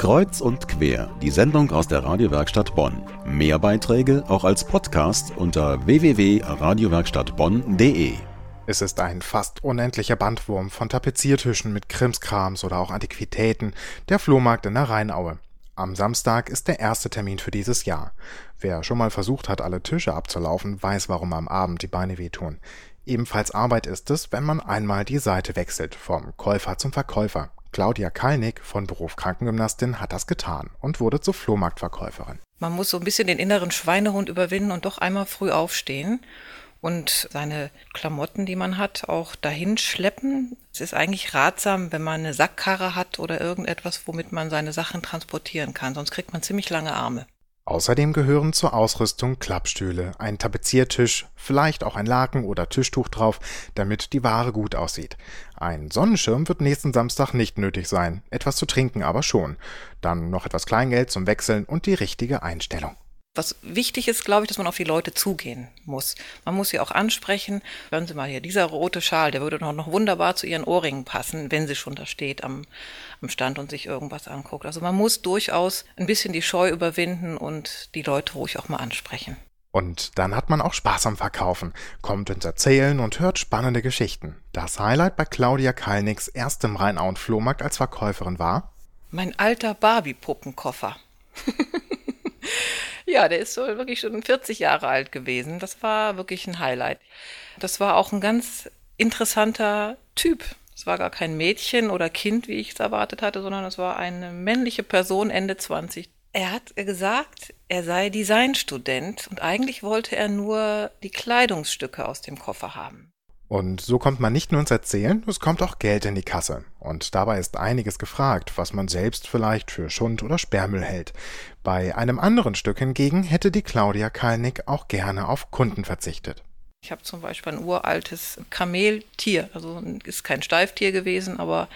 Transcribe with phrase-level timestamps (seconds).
[0.00, 3.02] Kreuz und quer, die Sendung aus der Radiowerkstatt Bonn.
[3.26, 8.14] Mehr Beiträge auch als Podcast unter www.radiowerkstattbonn.de.
[8.66, 13.74] Es ist ein fast unendlicher Bandwurm von Tapeziertischen mit Krimskrams oder auch Antiquitäten,
[14.08, 15.38] der Flohmarkt in der Rheinaue.
[15.76, 18.12] Am Samstag ist der erste Termin für dieses Jahr.
[18.58, 22.58] Wer schon mal versucht hat, alle Tische abzulaufen, weiß, warum am Abend die Beine wehtun.
[23.04, 27.50] Ebenfalls Arbeit ist es, wenn man einmal die Seite wechselt, vom Käufer zum Verkäufer.
[27.72, 32.38] Claudia Kalnick von Beruf Krankengymnastin hat das getan und wurde zur Flohmarktverkäuferin.
[32.58, 36.20] Man muss so ein bisschen den inneren Schweinehund überwinden und doch einmal früh aufstehen
[36.80, 40.56] und seine Klamotten, die man hat, auch dahin schleppen.
[40.72, 45.02] Es ist eigentlich ratsam, wenn man eine Sackkarre hat oder irgendetwas, womit man seine Sachen
[45.02, 47.26] transportieren kann, sonst kriegt man ziemlich lange Arme.
[47.70, 53.38] Außerdem gehören zur Ausrüstung Klappstühle, ein Tapeziertisch, vielleicht auch ein Laken oder Tischtuch drauf,
[53.76, 55.16] damit die Ware gut aussieht.
[55.54, 59.56] Ein Sonnenschirm wird nächsten Samstag nicht nötig sein, etwas zu trinken aber schon.
[60.00, 62.96] Dann noch etwas Kleingeld zum Wechseln und die richtige Einstellung.
[63.36, 66.16] Was wichtig ist, glaube ich, dass man auf die Leute zugehen muss.
[66.44, 67.62] Man muss sie auch ansprechen.
[67.90, 71.04] Hören Sie mal hier, dieser rote Schal, der würde noch, noch wunderbar zu Ihren Ohrringen
[71.04, 72.64] passen, wenn sie schon da steht am,
[73.22, 74.66] am Stand und sich irgendwas anguckt.
[74.66, 78.78] Also man muss durchaus ein bisschen die Scheu überwinden und die Leute ruhig auch mal
[78.78, 79.36] ansprechen.
[79.70, 84.34] Und dann hat man auch Spaß am Verkaufen, kommt ins Erzählen und hört spannende Geschichten.
[84.52, 88.72] Das Highlight bei Claudia Kalnicks erstem Rheinauen Flohmarkt als Verkäuferin war?
[89.12, 90.96] Mein alter Barbie-Puppenkoffer.
[93.20, 95.58] Ja, der ist so wirklich schon 40 Jahre alt gewesen.
[95.58, 96.98] Das war wirklich ein Highlight.
[97.58, 100.42] Das war auch ein ganz interessanter Typ.
[100.74, 103.98] Es war gar kein Mädchen oder Kind, wie ich es erwartet hatte, sondern es war
[103.98, 106.08] eine männliche Person, Ende 20.
[106.32, 112.38] Er hat gesagt, er sei Designstudent und eigentlich wollte er nur die Kleidungsstücke aus dem
[112.38, 113.12] Koffer haben.
[113.50, 116.64] Und so kommt man nicht nur ins Erzählen, es kommt auch Geld in die Kasse.
[116.78, 121.12] Und dabei ist einiges gefragt, was man selbst vielleicht für Schund oder Sperrmüll hält.
[121.64, 126.44] Bei einem anderen Stück hingegen hätte die Claudia Kalnick auch gerne auf Kunden verzichtet.
[126.84, 131.68] Ich habe zum Beispiel ein uraltes Kameltier, also ist kein Steiftier gewesen, aber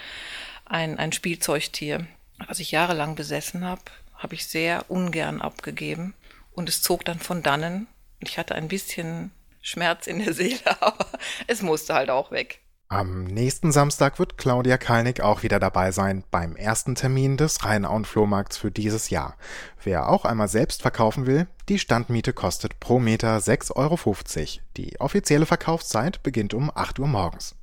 [0.66, 2.06] ein, ein Spielzeugtier,
[2.47, 3.82] was ich jahrelang besessen habe,
[4.15, 6.15] habe ich sehr ungern abgegeben.
[6.53, 7.88] Und es zog dann von dannen.
[8.21, 9.32] Ich hatte ein bisschen
[9.64, 11.06] Schmerz in der Seele, aber
[11.47, 12.60] es musste halt auch weg.
[12.88, 18.04] Am nächsten Samstag wird Claudia Kalnick auch wieder dabei sein beim ersten Termin des Rheinauen
[18.04, 19.36] Flohmarkts für dieses Jahr.
[19.82, 24.60] Wer auch einmal selbst verkaufen will, die Standmiete kostet pro Meter 6,50 Euro.
[24.76, 27.56] Die offizielle Verkaufszeit beginnt um 8 Uhr morgens.